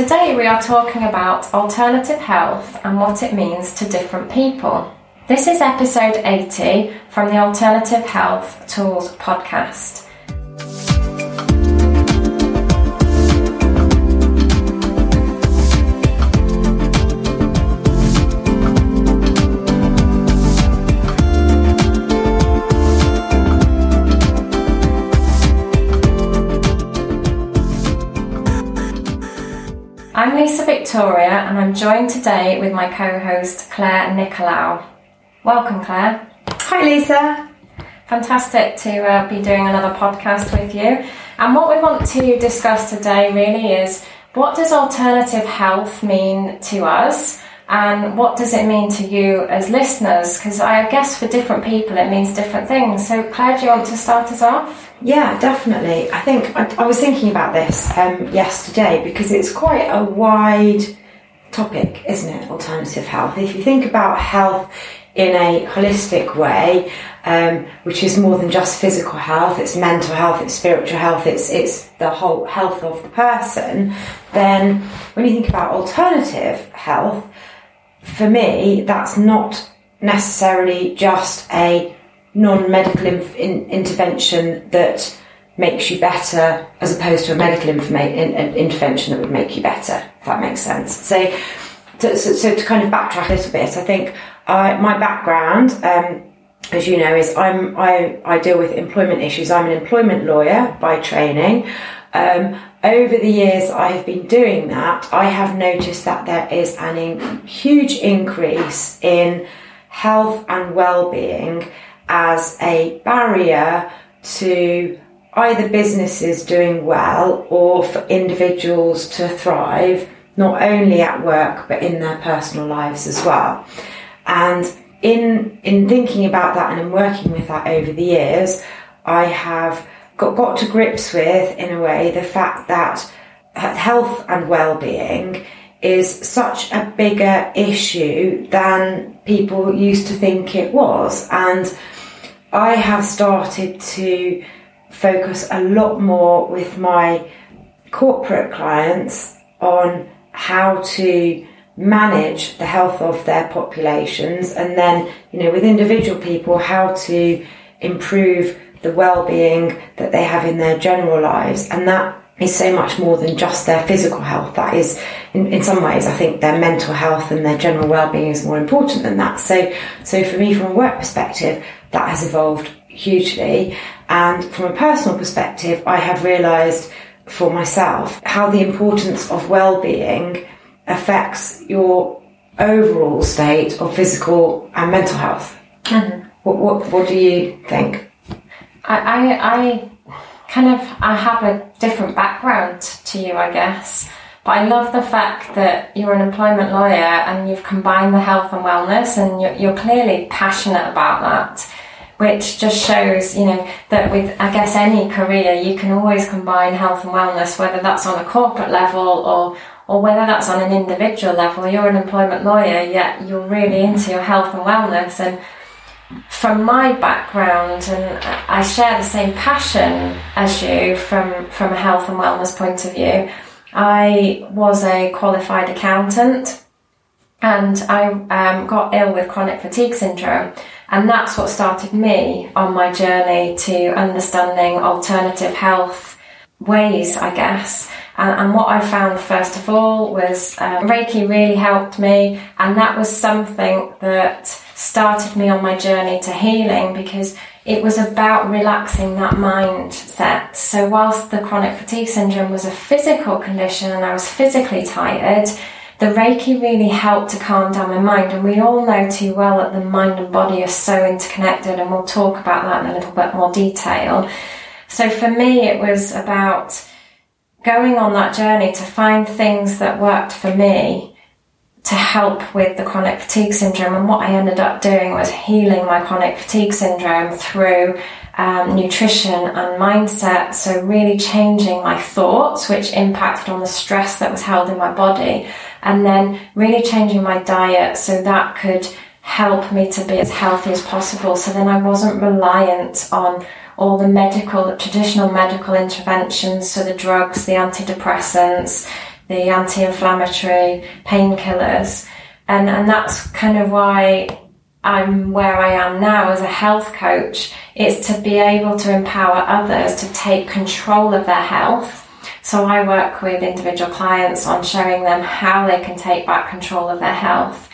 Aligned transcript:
Today 0.00 0.34
we 0.34 0.46
are 0.46 0.62
talking 0.62 1.02
about 1.02 1.52
alternative 1.52 2.18
health 2.20 2.80
and 2.84 2.98
what 2.98 3.22
it 3.22 3.34
means 3.34 3.74
to 3.74 3.86
different 3.86 4.32
people. 4.32 4.90
This 5.28 5.46
is 5.46 5.60
episode 5.60 6.16
80 6.24 6.94
from 7.10 7.28
the 7.28 7.36
Alternative 7.36 8.02
Health 8.06 8.66
Tools 8.66 9.14
podcast. 9.16 10.09
Victoria 30.90 31.46
and 31.46 31.56
I'm 31.56 31.72
joined 31.72 32.10
today 32.10 32.58
with 32.58 32.72
my 32.72 32.92
co 32.92 33.20
host 33.20 33.70
Claire 33.70 34.08
Nicolau. 34.08 34.84
Welcome, 35.44 35.84
Claire. 35.84 36.28
Hi, 36.48 36.82
Lisa. 36.82 37.48
Fantastic 38.08 38.74
to 38.78 39.06
uh, 39.06 39.28
be 39.28 39.40
doing 39.40 39.68
another 39.68 39.94
podcast 39.94 40.50
with 40.52 40.74
you. 40.74 41.08
And 41.38 41.54
what 41.54 41.68
we 41.68 41.80
want 41.80 42.04
to 42.06 42.36
discuss 42.40 42.90
today 42.90 43.32
really 43.32 43.72
is 43.72 44.04
what 44.34 44.56
does 44.56 44.72
alternative 44.72 45.44
health 45.44 46.02
mean 46.02 46.58
to 46.62 46.84
us? 46.84 47.40
And 47.70 48.18
what 48.18 48.36
does 48.36 48.52
it 48.52 48.66
mean 48.66 48.90
to 48.90 49.04
you 49.04 49.46
as 49.46 49.70
listeners? 49.70 50.38
Because 50.38 50.58
I 50.58 50.90
guess 50.90 51.16
for 51.16 51.28
different 51.28 51.64
people 51.64 51.96
it 51.96 52.10
means 52.10 52.34
different 52.34 52.66
things. 52.66 53.06
So, 53.06 53.22
Claire, 53.30 53.58
do 53.58 53.66
you 53.66 53.70
want 53.70 53.86
to 53.86 53.96
start 53.96 54.30
us 54.32 54.42
off? 54.42 54.90
Yeah, 55.00 55.38
definitely. 55.38 56.10
I 56.10 56.20
think 56.20 56.56
I, 56.56 56.64
I 56.82 56.84
was 56.84 56.98
thinking 56.98 57.30
about 57.30 57.52
this 57.52 57.96
um, 57.96 58.26
yesterday 58.34 59.04
because 59.04 59.30
it's 59.30 59.52
quite 59.52 59.86
a 59.86 60.02
wide 60.02 60.82
topic, 61.52 62.04
isn't 62.08 62.28
it? 62.28 62.50
Alternative 62.50 63.06
health. 63.06 63.38
If 63.38 63.54
you 63.54 63.62
think 63.62 63.86
about 63.86 64.18
health 64.18 64.74
in 65.14 65.36
a 65.36 65.64
holistic 65.66 66.34
way, 66.34 66.92
um, 67.24 67.66
which 67.84 68.02
is 68.02 68.18
more 68.18 68.36
than 68.36 68.50
just 68.50 68.80
physical 68.80 69.16
health, 69.18 69.60
it's 69.60 69.76
mental 69.76 70.16
health, 70.16 70.42
it's 70.42 70.54
spiritual 70.54 70.98
health, 70.98 71.24
it's 71.26 71.50
it's 71.50 71.86
the 72.00 72.10
whole 72.10 72.46
health 72.46 72.82
of 72.82 73.00
the 73.04 73.08
person. 73.10 73.94
Then, 74.32 74.80
when 75.14 75.24
you 75.24 75.32
think 75.32 75.48
about 75.48 75.72
alternative 75.72 76.68
health, 76.72 77.29
for 78.02 78.28
me, 78.28 78.82
that's 78.82 79.16
not 79.16 79.70
necessarily 80.00 80.94
just 80.94 81.50
a 81.52 81.94
non-medical 82.34 83.06
inf- 83.06 83.34
in- 83.36 83.68
intervention 83.70 84.68
that 84.70 85.16
makes 85.56 85.90
you 85.90 86.00
better 86.00 86.66
as 86.80 86.96
opposed 86.96 87.26
to 87.26 87.32
a 87.32 87.34
medical 87.34 87.72
informa- 87.72 88.14
in- 88.14 88.54
intervention 88.54 89.14
that 89.14 89.20
would 89.20 89.32
make 89.32 89.56
you 89.56 89.62
better 89.62 90.02
if 90.20 90.26
that 90.26 90.40
makes 90.40 90.60
sense. 90.60 90.96
So 90.96 91.36
to, 92.00 92.16
so, 92.16 92.32
so 92.32 92.54
to 92.54 92.64
kind 92.64 92.82
of 92.82 92.90
backtrack 92.90 93.28
a 93.28 93.34
little 93.34 93.52
bit 93.52 93.76
i 93.76 93.82
think 93.82 94.14
I, 94.46 94.76
my 94.78 94.98
background 94.98 95.72
um, 95.84 96.22
as 96.72 96.88
you 96.88 96.96
know 96.96 97.14
is 97.14 97.36
i'm 97.36 97.76
I, 97.76 98.18
I 98.24 98.38
deal 98.38 98.58
with 98.58 98.72
employment 98.72 99.20
issues. 99.20 99.50
I'm 99.50 99.66
an 99.66 99.72
employment 99.72 100.24
lawyer 100.24 100.76
by 100.80 101.00
training 101.00 101.68
um, 102.12 102.60
over 102.82 103.16
the 103.16 103.30
years 103.30 103.70
I 103.70 103.92
have 103.92 104.06
been 104.06 104.26
doing 104.26 104.68
that, 104.68 105.08
I 105.12 105.26
have 105.26 105.56
noticed 105.56 106.04
that 106.04 106.26
there 106.26 106.48
is 106.52 106.76
an 106.76 106.96
in- 106.96 107.46
huge 107.46 107.92
increase 107.98 108.98
in 109.02 109.46
health 109.88 110.44
and 110.48 110.74
well-being 110.74 111.70
as 112.08 112.56
a 112.60 113.00
barrier 113.04 113.92
to 114.22 114.98
either 115.34 115.68
businesses 115.68 116.44
doing 116.44 116.84
well 116.84 117.46
or 117.50 117.84
for 117.84 118.04
individuals 118.08 119.08
to 119.16 119.28
thrive, 119.28 120.08
not 120.36 120.60
only 120.62 121.00
at 121.02 121.24
work 121.24 121.68
but 121.68 121.82
in 121.82 122.00
their 122.00 122.18
personal 122.18 122.66
lives 122.66 123.06
as 123.06 123.24
well. 123.24 123.64
And 124.26 124.64
in 125.02 125.60
in 125.62 125.88
thinking 125.88 126.26
about 126.26 126.54
that 126.54 126.72
and 126.72 126.80
in 126.80 126.92
working 126.92 127.30
with 127.32 127.48
that 127.48 127.66
over 127.66 127.92
the 127.92 128.02
years, 128.02 128.62
I 129.04 129.24
have 129.24 129.86
got, 130.20 130.36
got 130.36 130.58
to 130.58 130.66
grips 130.66 131.14
with 131.14 131.58
in 131.58 131.74
a 131.74 131.80
way 131.80 132.10
the 132.10 132.22
fact 132.22 132.68
that 132.68 133.00
health 133.54 134.24
and 134.28 134.48
well-being 134.48 135.44
is 135.80 136.08
such 136.28 136.70
a 136.72 136.92
bigger 136.96 137.50
issue 137.56 138.46
than 138.48 139.18
people 139.24 139.74
used 139.74 140.06
to 140.08 140.12
think 140.12 140.54
it 140.54 140.74
was. 140.74 141.26
And 141.30 141.74
I 142.52 142.74
have 142.74 143.02
started 143.02 143.80
to 143.80 144.44
focus 144.90 145.48
a 145.50 145.64
lot 145.64 146.02
more 146.02 146.48
with 146.48 146.76
my 146.76 147.26
corporate 147.90 148.52
clients 148.52 149.38
on 149.60 150.06
how 150.32 150.82
to 150.82 151.46
manage 151.78 152.58
the 152.58 152.66
health 152.66 153.00
of 153.00 153.24
their 153.24 153.48
populations 153.48 154.52
and 154.52 154.76
then 154.76 155.10
you 155.32 155.42
know 155.42 155.50
with 155.50 155.64
individual 155.64 156.20
people 156.20 156.58
how 156.58 156.92
to 156.92 157.44
improve 157.80 158.58
the 158.82 158.92
well-being 158.92 159.80
that 159.96 160.12
they 160.12 160.24
have 160.24 160.44
in 160.44 160.58
their 160.58 160.78
general 160.78 161.20
lives 161.20 161.68
and 161.70 161.86
that 161.86 162.16
is 162.38 162.54
so 162.56 162.74
much 162.74 162.98
more 162.98 163.18
than 163.18 163.36
just 163.36 163.66
their 163.66 163.86
physical 163.86 164.20
health 164.20 164.54
that 164.54 164.72
is 164.74 164.98
in, 165.34 165.46
in 165.52 165.62
some 165.62 165.82
ways 165.82 166.06
i 166.06 166.12
think 166.12 166.40
their 166.40 166.58
mental 166.58 166.94
health 166.94 167.30
and 167.30 167.44
their 167.44 167.58
general 167.58 167.86
well-being 167.86 168.30
is 168.30 168.44
more 168.44 168.58
important 168.58 169.02
than 169.02 169.16
that 169.16 169.38
so 169.38 169.72
so 170.04 170.24
for 170.24 170.38
me 170.38 170.54
from 170.54 170.72
a 170.72 170.74
work 170.74 170.98
perspective 170.98 171.62
that 171.90 172.08
has 172.08 172.26
evolved 172.26 172.70
hugely. 172.90 173.76
And 174.08 174.44
from 174.44 174.72
a 174.72 174.76
personal 174.76 175.16
perspective, 175.18 175.82
I 175.86 175.96
have 175.96 176.24
realised 176.24 176.90
for 177.26 177.52
myself 177.52 178.20
how 178.24 178.50
the 178.50 178.60
importance 178.60 179.30
of 179.30 179.48
well-being 179.48 180.46
affects 180.86 181.62
your 181.68 182.22
overall 182.58 183.22
state 183.22 183.80
of 183.80 183.94
physical 183.94 184.70
and 184.74 184.90
mental 184.90 185.16
health. 185.16 185.56
Mm-hmm. 185.84 186.28
What, 186.42 186.56
what, 186.56 186.92
what 186.92 187.08
do 187.08 187.16
you 187.16 187.62
think? 187.68 188.09
I, 188.84 188.98
I, 188.98 189.62
I 189.62 189.90
kind 190.48 190.68
of 190.68 190.80
I 191.00 191.14
have 191.14 191.42
a 191.42 191.70
different 191.78 192.14
background 192.16 192.80
to 192.80 193.18
you, 193.18 193.34
I 193.34 193.52
guess. 193.52 194.10
But 194.44 194.52
I 194.52 194.68
love 194.68 194.92
the 194.92 195.02
fact 195.02 195.54
that 195.54 195.94
you're 195.96 196.14
an 196.14 196.22
employment 196.22 196.72
lawyer 196.72 196.92
and 197.28 197.48
you've 197.48 197.62
combined 197.62 198.14
the 198.14 198.20
health 198.20 198.52
and 198.52 198.64
wellness, 198.64 199.18
and 199.18 199.40
you're, 199.40 199.54
you're 199.54 199.76
clearly 199.76 200.26
passionate 200.30 200.90
about 200.90 201.20
that 201.20 201.70
which 202.20 202.58
just 202.58 202.86
shows, 202.86 203.34
you 203.34 203.46
know, 203.46 203.66
that 203.88 204.10
with, 204.12 204.38
I 204.38 204.52
guess, 204.52 204.76
any 204.76 205.08
career, 205.08 205.54
you 205.54 205.74
can 205.74 205.90
always 205.90 206.28
combine 206.28 206.74
health 206.74 207.02
and 207.02 207.14
wellness, 207.14 207.58
whether 207.58 207.80
that's 207.80 208.06
on 208.06 208.22
a 208.22 208.28
corporate 208.28 208.70
level 208.70 209.00
or, 209.00 209.56
or 209.88 210.02
whether 210.02 210.26
that's 210.26 210.50
on 210.50 210.62
an 210.62 210.70
individual 210.70 211.32
level. 211.32 211.66
You're 211.66 211.88
an 211.88 211.96
employment 211.96 212.44
lawyer, 212.44 212.82
yet 212.82 213.26
you're 213.26 213.48
really 213.48 213.80
into 213.80 214.10
your 214.10 214.20
health 214.20 214.54
and 214.54 214.62
wellness. 214.64 215.18
And 215.18 215.40
from 216.28 216.64
my 216.64 216.92
background, 216.92 217.84
and 217.88 218.24
I 218.48 218.62
share 218.62 218.98
the 218.98 219.04
same 219.04 219.32
passion 219.34 220.18
as 220.34 220.62
you 220.62 220.96
from, 220.96 221.46
from 221.50 221.72
a 221.72 221.76
health 221.76 222.08
and 222.08 222.18
wellness 222.18 222.56
point 222.56 222.84
of 222.84 222.94
view, 222.94 223.30
I 223.72 224.46
was 224.50 224.82
a 224.84 225.12
qualified 225.12 225.68
accountant 225.70 226.64
and 227.42 227.82
I 227.88 228.10
um, 228.10 228.66
got 228.66 228.94
ill 228.94 229.14
with 229.14 229.28
chronic 229.28 229.60
fatigue 229.60 229.94
syndrome. 229.94 230.52
And 230.88 231.08
that's 231.08 231.38
what 231.38 231.48
started 231.48 231.92
me 231.92 232.50
on 232.56 232.74
my 232.74 232.92
journey 232.92 233.56
to 233.58 233.94
understanding 233.94 234.82
alternative 234.82 235.54
health 235.54 236.18
ways, 236.58 237.16
I 237.16 237.34
guess. 237.34 237.90
And, 238.18 238.38
and 238.38 238.54
what 238.54 238.68
I 238.68 238.80
found 238.80 239.20
first 239.20 239.56
of 239.56 239.68
all 239.68 240.12
was 240.12 240.60
um, 240.60 240.88
Reiki 240.88 241.28
really 241.28 241.54
helped 241.54 241.98
me, 241.98 242.40
and 242.58 242.76
that 242.76 242.98
was 242.98 243.08
something 243.08 243.94
that 244.00 244.62
started 244.80 245.36
me 245.36 245.50
on 245.50 245.62
my 245.62 245.76
journey 245.76 246.18
to 246.18 246.32
healing 246.32 246.94
because 246.94 247.36
it 247.66 247.82
was 247.82 247.98
about 247.98 248.48
relaxing 248.48 249.14
that 249.16 249.34
mindset. 249.34 250.56
So, 250.56 250.88
whilst 250.88 251.30
the 251.30 251.40
chronic 251.40 251.78
fatigue 251.78 252.08
syndrome 252.08 252.50
was 252.50 252.64
a 252.64 252.70
physical 252.70 253.36
condition 253.36 253.92
and 253.92 254.02
I 254.02 254.14
was 254.14 254.26
physically 254.26 254.86
tired, 254.86 255.48
the 255.98 256.06
Reiki 256.06 256.58
really 256.62 256.88
helped 256.88 257.32
to 257.32 257.38
calm 257.38 257.72
down 257.72 257.90
my 257.90 257.98
mind. 257.98 258.32
And 258.32 258.42
we 258.42 258.58
all 258.58 258.86
know 258.86 259.10
too 259.10 259.34
well 259.34 259.58
that 259.58 259.74
the 259.74 259.84
mind 259.84 260.18
and 260.18 260.32
body 260.32 260.64
are 260.64 260.68
so 260.68 261.06
interconnected, 261.06 261.78
and 261.78 261.90
we'll 261.90 262.04
talk 262.04 262.40
about 262.40 262.62
that 262.62 262.82
in 262.82 262.90
a 262.90 262.94
little 262.94 263.12
bit 263.12 263.34
more 263.34 263.52
detail. 263.52 264.30
So 264.88 265.10
for 265.10 265.30
me, 265.30 265.68
it 265.68 265.78
was 265.78 266.12
about 266.12 266.82
going 267.64 267.96
on 267.96 268.14
that 268.14 268.34
journey 268.34 268.72
to 268.72 268.82
find 268.82 269.28
things 269.28 269.78
that 269.78 270.00
worked 270.00 270.32
for 270.32 270.54
me 270.54 271.09
to 271.90 271.96
help 271.96 272.54
with 272.54 272.76
the 272.76 272.84
chronic 272.84 273.18
fatigue 273.20 273.52
syndrome. 273.52 273.96
And 273.96 274.08
what 274.08 274.20
I 274.20 274.32
ended 274.32 274.60
up 274.60 274.80
doing 274.80 275.12
was 275.12 275.28
healing 275.28 275.84
my 275.86 276.00
chronic 276.00 276.38
fatigue 276.38 276.72
syndrome 276.72 277.36
through 277.36 278.00
um, 278.38 278.76
nutrition 278.76 279.34
and 279.34 279.82
mindset. 279.82 280.54
So, 280.54 280.84
really 280.84 281.18
changing 281.18 281.82
my 281.82 282.00
thoughts, 282.00 282.68
which 282.68 282.92
impacted 282.92 283.48
on 283.48 283.58
the 283.58 283.66
stress 283.66 284.20
that 284.20 284.30
was 284.30 284.40
held 284.40 284.70
in 284.70 284.78
my 284.78 284.92
body, 284.92 285.48
and 285.82 286.06
then 286.06 286.38
really 286.54 286.80
changing 286.80 287.24
my 287.24 287.42
diet 287.42 287.96
so 287.96 288.22
that 288.22 288.54
could 288.54 288.86
help 289.22 289.72
me 289.72 289.90
to 289.90 290.04
be 290.06 290.20
as 290.20 290.30
healthy 290.30 290.70
as 290.70 290.82
possible. 290.82 291.34
So 291.34 291.52
then 291.52 291.66
I 291.66 291.82
wasn't 291.82 292.22
reliant 292.22 293.08
on 293.10 293.44
all 293.76 293.98
the 293.98 294.06
medical, 294.06 294.76
traditional 294.76 295.32
medical 295.32 295.74
interventions, 295.74 296.70
so 296.70 296.84
the 296.84 296.94
drugs, 296.94 297.46
the 297.46 297.54
antidepressants, 297.54 298.88
the 299.30 299.48
anti-inflammatory 299.48 300.84
painkillers, 301.06 302.08
and 302.48 302.68
and 302.68 302.88
that's 302.88 303.28
kind 303.28 303.56
of 303.56 303.70
why 303.70 304.26
I'm 304.82 305.30
where 305.30 305.56
I 305.56 305.72
am 305.74 306.00
now 306.00 306.30
as 306.30 306.40
a 306.40 306.46
health 306.46 306.92
coach. 306.94 307.54
It's 307.76 308.08
to 308.08 308.20
be 308.20 308.38
able 308.38 308.76
to 308.80 308.92
empower 308.92 309.36
others 309.36 309.94
to 310.00 310.12
take 310.12 310.48
control 310.48 311.14
of 311.14 311.26
their 311.26 311.46
health. 311.56 312.08
So 312.42 312.64
I 312.64 312.84
work 312.86 313.22
with 313.22 313.44
individual 313.44 313.90
clients 313.92 314.48
on 314.48 314.64
showing 314.64 315.04
them 315.04 315.20
how 315.22 315.68
they 315.68 315.80
can 315.84 315.96
take 315.96 316.26
back 316.26 316.50
control 316.50 316.88
of 316.88 316.98
their 316.98 317.14
health 317.14 317.68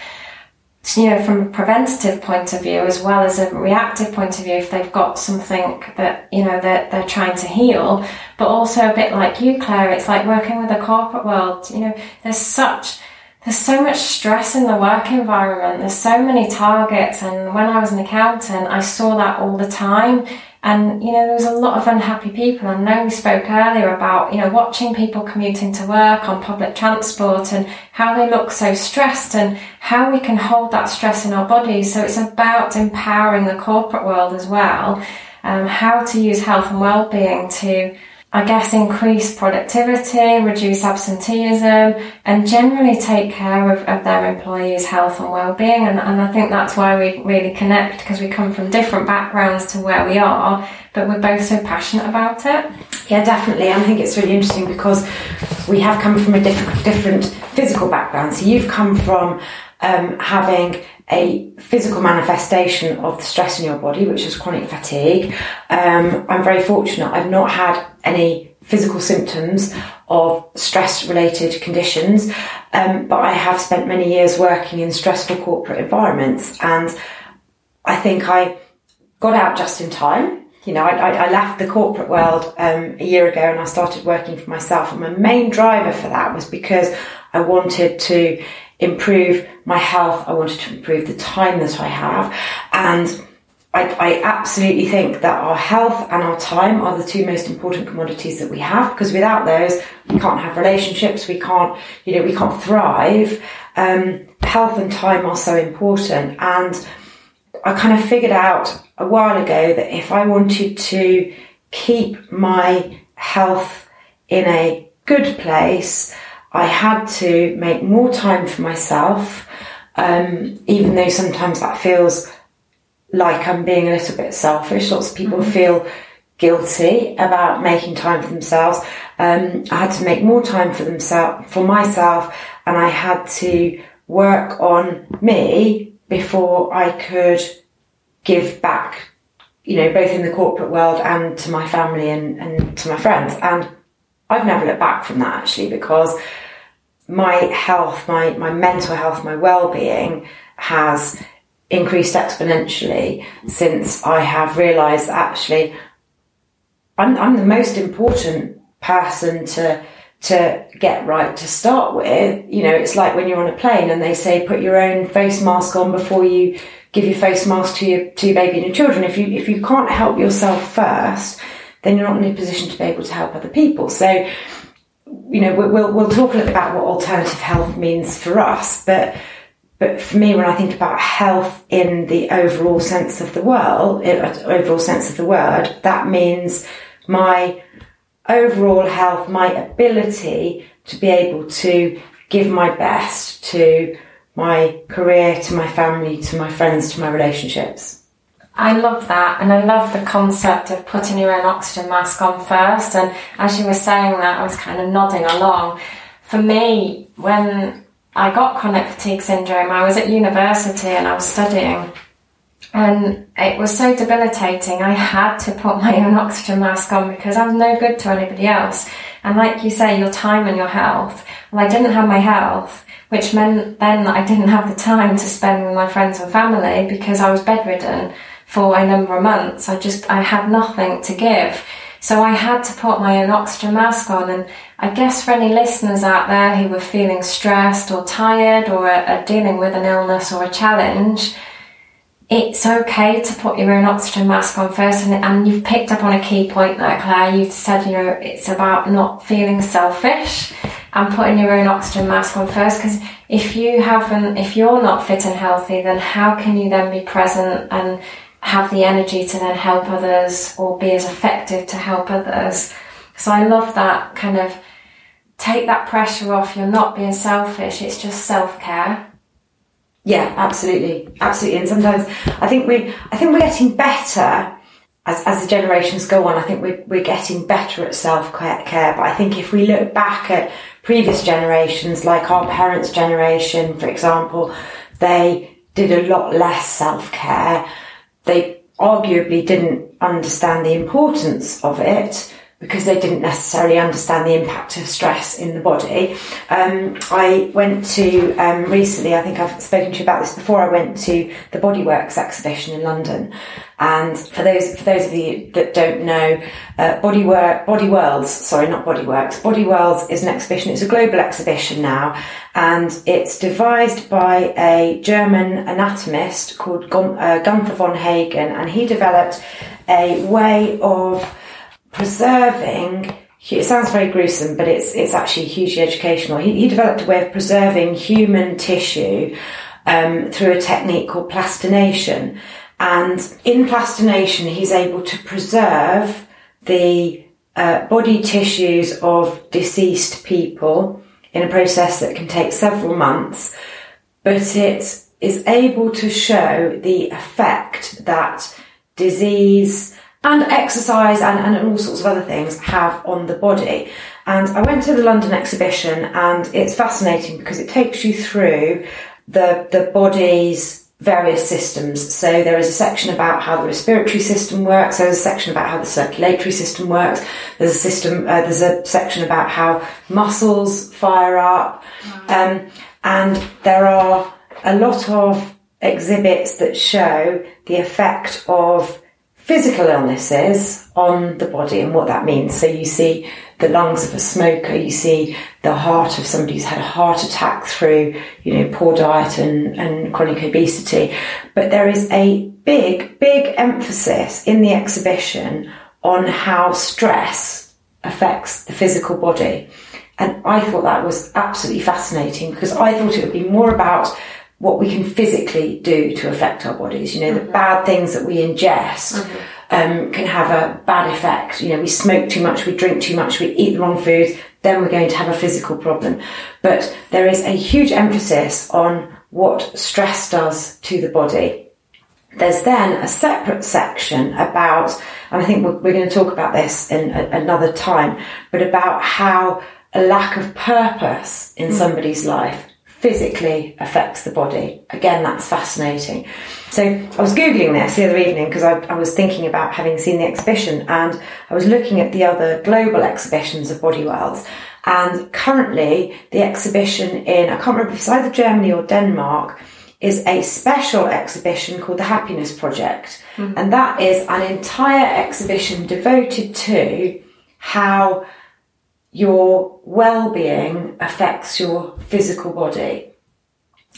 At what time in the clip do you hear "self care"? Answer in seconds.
268.24-269.12, 277.96-278.94, 286.68-287.68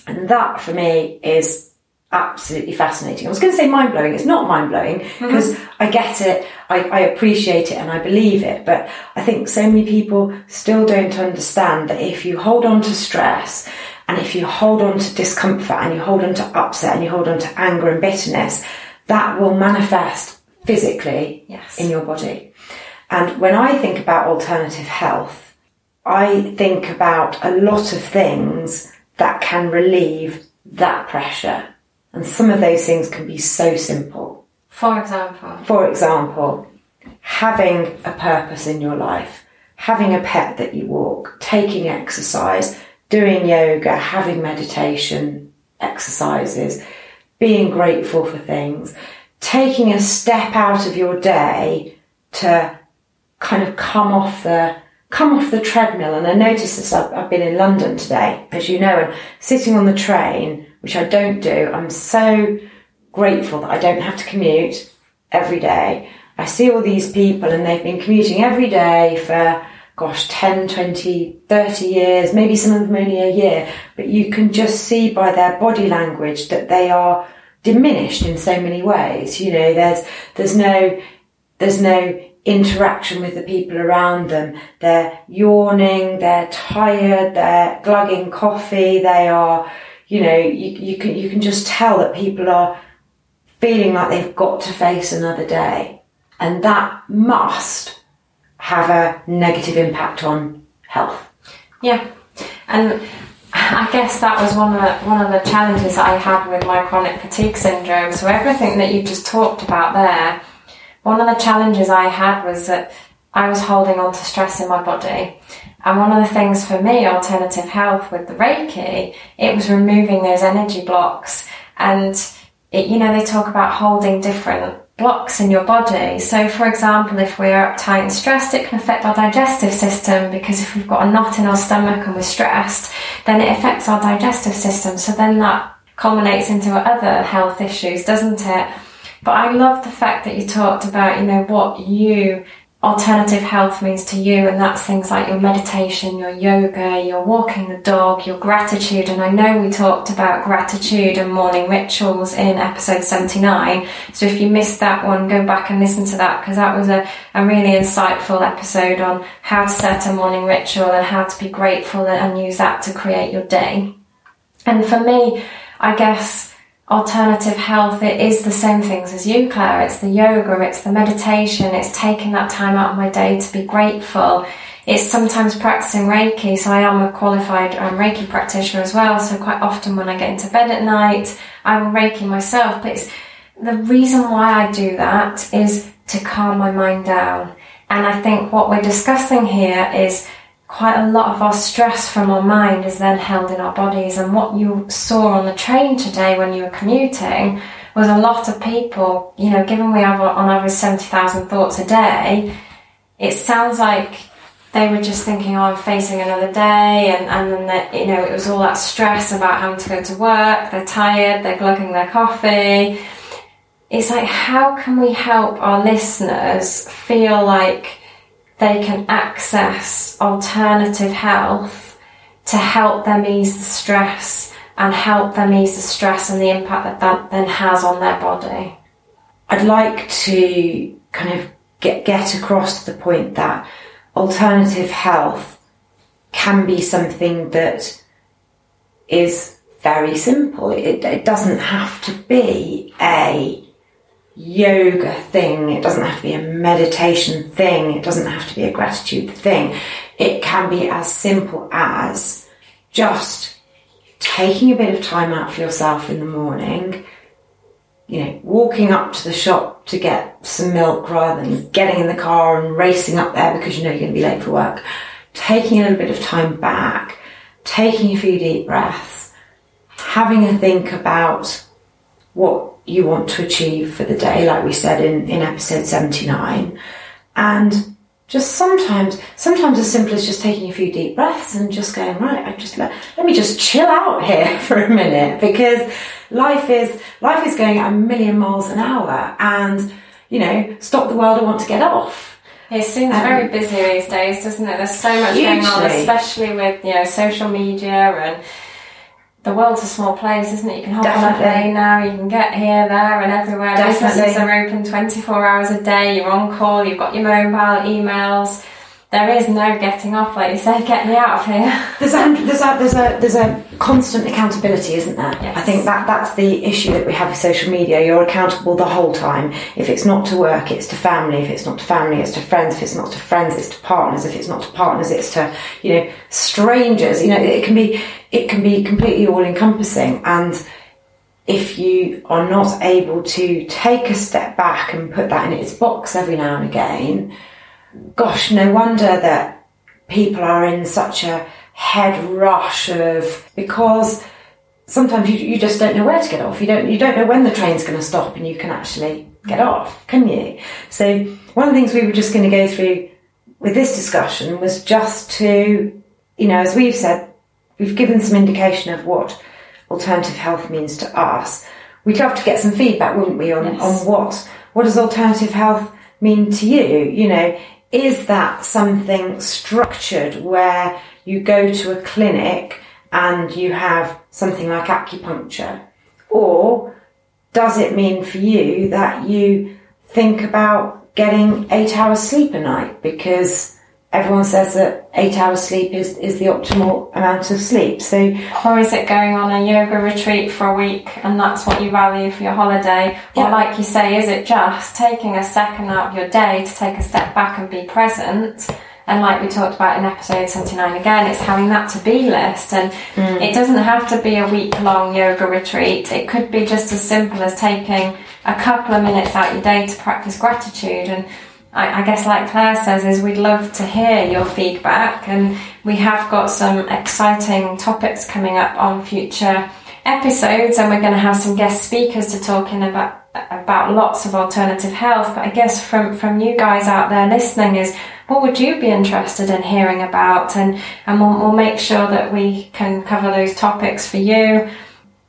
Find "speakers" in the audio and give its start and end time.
421.85-422.33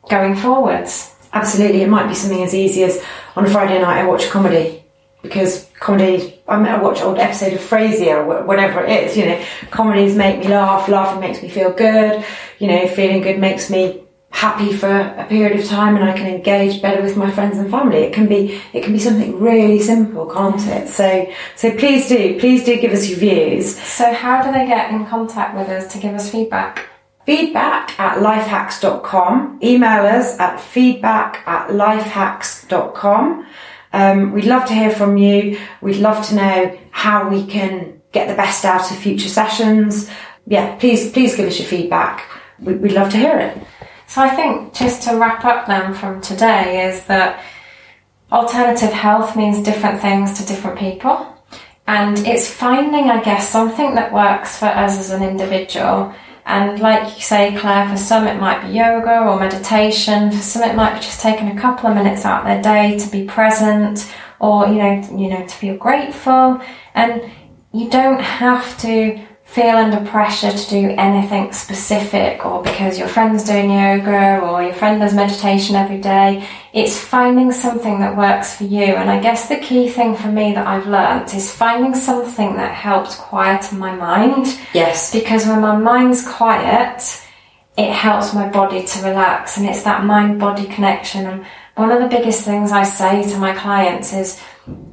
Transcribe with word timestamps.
going 0.09 0.35
forwards. 0.35 1.15
Absolutely, 1.31 1.83
it 1.83 1.89
might 1.89 2.07
be 2.07 2.15
something 2.15 2.41
as 2.41 2.55
easy 2.55 2.83
as 2.85 3.05
on 3.35 3.45
a 3.45 3.49
Friday 3.49 3.79
night 3.79 4.01
I 4.01 4.07
watch 4.07 4.31
comedy 4.31 4.78
because 5.21 5.69
comedy. 5.79 6.39
I 6.47 6.57
mean, 6.57 6.67
I 6.67 6.81
watch 6.81 7.01
old 7.01 7.19
episode 7.19 7.53
of 7.53 7.59
Frasier 7.59 8.25
or 8.25 8.43
whatever 8.43 8.83
it 8.83 9.03
is. 9.03 9.17
You 9.17 9.25
know, 9.25 9.45
comedies 9.71 10.15
make 10.15 10.39
me 10.39 10.47
laugh. 10.47 10.87
Laughing 10.87 11.19
makes 11.19 11.41
me 11.41 11.49
feel 11.49 11.71
good. 11.71 12.23
You 12.59 12.67
know, 12.67 12.87
feeling 12.87 13.21
good 13.21 13.39
makes 13.39 13.69
me 13.69 14.03
happy 14.31 14.71
for 14.71 14.87
a 14.87 15.25
period 15.27 15.59
of 15.59 15.65
time 15.65 15.95
and 15.95 16.05
I 16.05 16.13
can 16.15 16.27
engage 16.27 16.81
better 16.81 17.01
with 17.01 17.17
my 17.17 17.29
friends 17.31 17.57
and 17.57 17.69
family. 17.69 17.97
It 17.99 18.13
can 18.13 18.27
be 18.27 18.61
it 18.73 18.83
can 18.83 18.93
be 18.93 18.99
something 18.99 19.39
really 19.39 19.79
simple, 19.79 20.27
can't 20.27 20.65
it? 20.67 20.87
So 20.87 21.31
so 21.55 21.75
please 21.75 22.07
do, 22.07 22.39
please 22.39 22.63
do 22.63 22.79
give 22.79 22.91
us 22.91 23.09
your 23.09 23.19
views. 23.19 23.75
So 23.79 24.13
how 24.13 24.43
do 24.43 24.51
they 24.51 24.65
get 24.65 24.91
in 24.91 25.05
contact 25.05 25.57
with 25.57 25.67
us 25.69 25.91
to 25.93 25.99
give 25.99 26.13
us 26.13 26.29
feedback? 26.29 26.87
Feedback 27.25 27.99
at 27.99 28.19
lifehacks.com. 28.19 29.59
Email 29.61 30.05
us 30.05 30.39
at 30.39 30.59
feedback 30.59 31.43
at 31.45 31.69
lifehacks.com. 31.69 33.45
Um, 33.93 34.31
we'd 34.33 34.45
love 34.45 34.67
to 34.67 34.73
hear 34.73 34.91
from 34.91 35.17
you. 35.17 35.59
We'd 35.81 35.97
love 35.97 36.25
to 36.27 36.35
know 36.35 36.79
how 36.91 37.29
we 37.29 37.45
can 37.45 38.01
get 38.11 38.27
the 38.27 38.35
best 38.35 38.65
out 38.65 38.91
of 38.91 38.97
future 38.97 39.29
sessions. 39.29 40.09
Yeah, 40.47 40.75
please, 40.75 41.11
please 41.11 41.35
give 41.35 41.47
us 41.47 41.59
your 41.59 41.67
feedback. 41.67 42.27
We, 42.59 42.75
we'd 42.75 42.91
love 42.91 43.11
to 43.11 43.17
hear 43.17 43.39
it. 43.39 43.57
So 44.07 44.21
I 44.21 44.29
think 44.35 44.73
just 44.73 45.03
to 45.03 45.17
wrap 45.17 45.45
up 45.45 45.67
then 45.67 45.93
from 45.93 46.21
today 46.21 46.87
is 46.87 47.05
that 47.05 47.43
alternative 48.31 48.91
health 48.91 49.35
means 49.35 49.63
different 49.63 50.01
things 50.01 50.39
to 50.39 50.45
different 50.45 50.79
people. 50.79 51.35
And 51.87 52.19
it's 52.19 52.51
finding, 52.51 53.09
I 53.09 53.21
guess, 53.23 53.49
something 53.49 53.95
that 53.95 54.13
works 54.13 54.57
for 54.57 54.65
us 54.65 54.99
as 54.99 55.09
an 55.09 55.23
individual. 55.23 56.13
And 56.49 56.79
like 56.79 57.15
you 57.15 57.21
say, 57.21 57.55
Claire, 57.55 57.87
for 57.87 57.95
some 57.95 58.25
it 58.25 58.39
might 58.39 58.65
be 58.65 58.73
yoga 58.73 59.19
or 59.19 59.39
meditation. 59.39 60.31
For 60.31 60.41
some 60.41 60.63
it 60.63 60.75
might 60.75 60.95
be 60.95 61.01
just 61.01 61.21
taking 61.21 61.47
a 61.47 61.61
couple 61.61 61.87
of 61.87 61.95
minutes 61.95 62.25
out 62.25 62.41
of 62.41 62.47
their 62.47 62.61
day 62.61 62.97
to 62.97 63.11
be 63.11 63.23
present 63.25 64.11
or, 64.39 64.65
you 64.67 64.79
know, 64.79 65.07
you 65.15 65.29
know, 65.29 65.45
to 65.45 65.55
feel 65.55 65.77
grateful. 65.77 66.59
And 66.95 67.31
you 67.71 67.87
don't 67.87 68.19
have 68.19 68.75
to 68.79 69.23
feel 69.51 69.77
under 69.77 70.07
pressure 70.07 70.51
to 70.51 70.69
do 70.69 70.93
anything 70.99 71.51
specific 71.51 72.45
or 72.45 72.61
because 72.61 72.99
your 72.99 73.07
friend's 73.07 73.43
doing 73.43 73.71
yoga 73.71 74.39
or 74.41 74.61
your 74.61 74.73
friend 74.73 75.01
does 75.01 75.11
meditation 75.15 75.75
every 75.75 75.97
day. 75.97 76.47
It's 76.71 76.99
finding 76.99 77.51
something 77.51 77.99
that 77.99 78.15
works 78.15 78.55
for 78.55 78.65
you. 78.65 78.83
And 78.83 79.09
I 79.09 79.19
guess 79.19 79.49
the 79.49 79.57
key 79.57 79.89
thing 79.89 80.15
for 80.15 80.27
me 80.27 80.53
that 80.53 80.67
I've 80.67 80.85
learnt 80.85 81.33
is 81.33 81.51
finding 81.51 81.95
something 81.95 82.57
that 82.57 82.75
helps 82.75 83.15
quieten 83.15 83.79
my 83.79 83.95
mind. 83.95 84.55
Yes. 84.71 85.11
Because 85.11 85.47
when 85.47 85.61
my 85.61 85.75
mind's 85.75 86.27
quiet, 86.27 87.01
it 87.75 87.91
helps 87.91 88.35
my 88.35 88.47
body 88.49 88.85
to 88.85 89.01
relax 89.01 89.57
and 89.57 89.65
it's 89.65 89.81
that 89.81 90.05
mind 90.05 90.39
body 90.39 90.67
connection. 90.67 91.25
And 91.25 91.43
one 91.73 91.91
of 91.91 91.99
the 91.99 92.15
biggest 92.15 92.45
things 92.45 92.71
I 92.71 92.83
say 92.83 93.27
to 93.27 93.39
my 93.39 93.55
clients 93.55 94.13
is 94.13 94.39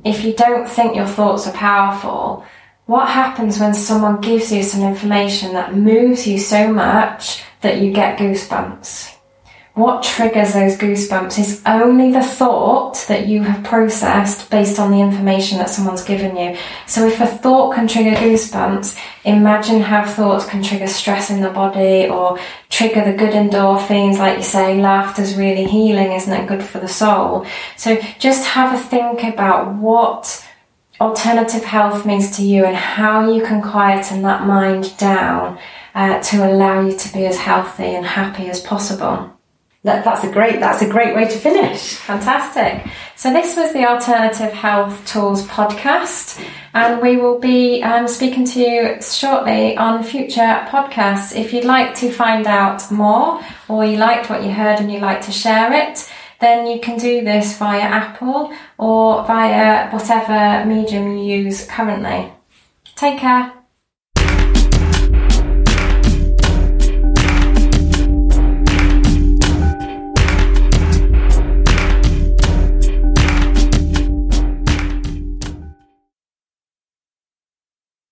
if 0.03 0.25
you 0.25 0.33
don't 0.33 0.67
think 0.67 0.97
your 0.97 1.07
thoughts 1.07 1.47
are 1.47 1.53
powerful, 1.53 2.47
what 2.87 3.09
happens 3.09 3.59
when 3.59 3.75
someone 3.75 4.21
gives 4.21 4.53
you 4.53 4.63
some 4.63 4.83
information 4.83 5.53
that 5.55 5.77
moves 5.77 6.27
you 6.27 6.39
so 6.39 6.73
much 6.73 7.43
that 7.61 7.79
you 7.79 7.93
get 7.93 8.19
goosebumps? 8.19 9.13
What 9.75 10.03
triggers 10.03 10.55
those 10.55 10.79
goosebumps 10.79 11.39
is 11.39 11.63
only 11.67 12.11
the 12.11 12.23
thought 12.23 13.05
that 13.09 13.27
you 13.27 13.43
have 13.43 13.63
processed 13.63 14.49
based 14.51 14.79
on 14.79 14.91
the 14.91 15.01
information 15.01 15.59
that 15.59 15.69
someone's 15.69 16.03
given 16.03 16.35
you. 16.35 16.57
So 16.87 17.07
if 17.07 17.21
a 17.21 17.27
thought 17.27 17.75
can 17.75 17.87
trigger 17.87 18.17
goosebumps, 18.17 18.99
imagine 19.25 19.81
how 19.81 20.07
thoughts 20.07 20.47
can 20.47 20.63
trigger 20.63 20.87
stress 20.87 21.29
in 21.29 21.43
the 21.43 21.51
body 21.51 22.09
or 22.09 22.39
trigger 22.71 23.05
the 23.05 23.19
good 23.19 23.35
endorphins, 23.35 24.17
like 24.17 24.39
you 24.39 24.45
say, 24.45 24.81
laughter's 24.81 25.35
really 25.35 25.67
healing, 25.67 26.13
isn't 26.13 26.33
it? 26.33 26.49
Good 26.49 26.63
for 26.63 26.79
the 26.79 26.89
soul. 26.89 27.47
So 27.77 28.01
just 28.19 28.47
have 28.47 28.75
a 28.75 28.83
think 28.83 29.25
about 29.25 29.75
what 29.75 30.46
alternative 31.01 31.65
health 31.65 32.07
means 32.07 32.37
to 32.37 32.43
you 32.43 32.65
and 32.65 32.77
how 32.77 33.31
you 33.33 33.43
can 33.43 33.63
quieten 33.63 34.23
that 34.23 34.47
mind 34.47 34.97
down 34.97 35.59
uh, 35.95 36.21
to 36.21 36.51
allow 36.51 36.81
you 36.81 36.97
to 36.97 37.13
be 37.13 37.27
as 37.27 37.39
healthy 37.39 37.95
and 37.95 38.07
happy 38.07 38.49
as 38.49 38.61
possible. 38.61 39.33
That, 39.87 40.05
that's 40.05 40.25
a 40.25 40.33
great 40.33 40.59
that's 40.59 40.83
a 40.83 40.89
great 40.89 41.15
way 41.15 41.27
to 41.27 41.39
finish. 41.39 41.95
Fantastic. 41.95 42.91
So 43.15 43.33
this 43.33 43.57
was 43.57 43.73
the 43.73 43.87
Alternative 43.87 44.53
Health 44.53 45.07
Tools 45.07 45.47
podcast, 45.47 46.45
and 46.75 47.01
we 47.01 47.17
will 47.17 47.39
be 47.39 47.85
um, 47.85 48.09
speaking 48.09 48.45
to 48.47 48.61
you 48.61 49.01
shortly 49.01 49.77
on 49.77 50.03
future 50.03 50.67
podcasts. 50.69 51.37
If 51.37 51.53
you'd 51.53 51.65
like 51.65 51.95
to 51.97 52.11
find 52.11 52.49
out 52.49 52.91
more, 52.91 53.41
or 53.69 53.85
you 53.85 53.97
liked 53.97 54.29
what 54.29 54.43
you 54.43 54.51
heard 54.51 54.81
and 54.81 54.93
you'd 54.93 55.03
like 55.03 55.21
to 55.27 55.33
share 55.33 55.73
it, 55.73 56.11
then 56.41 56.67
you 56.67 56.81
can 56.81 56.99
do 56.99 57.25
this 57.25 57.57
via 57.59 57.81
Apple 57.81 58.53
or 58.79 59.25
via 59.25 59.91
whatever 59.91 60.65
medium 60.69 61.17
you 61.17 61.45
use 61.45 61.67
currently. 61.67 62.33
Take 62.95 63.19
care. 63.19 63.56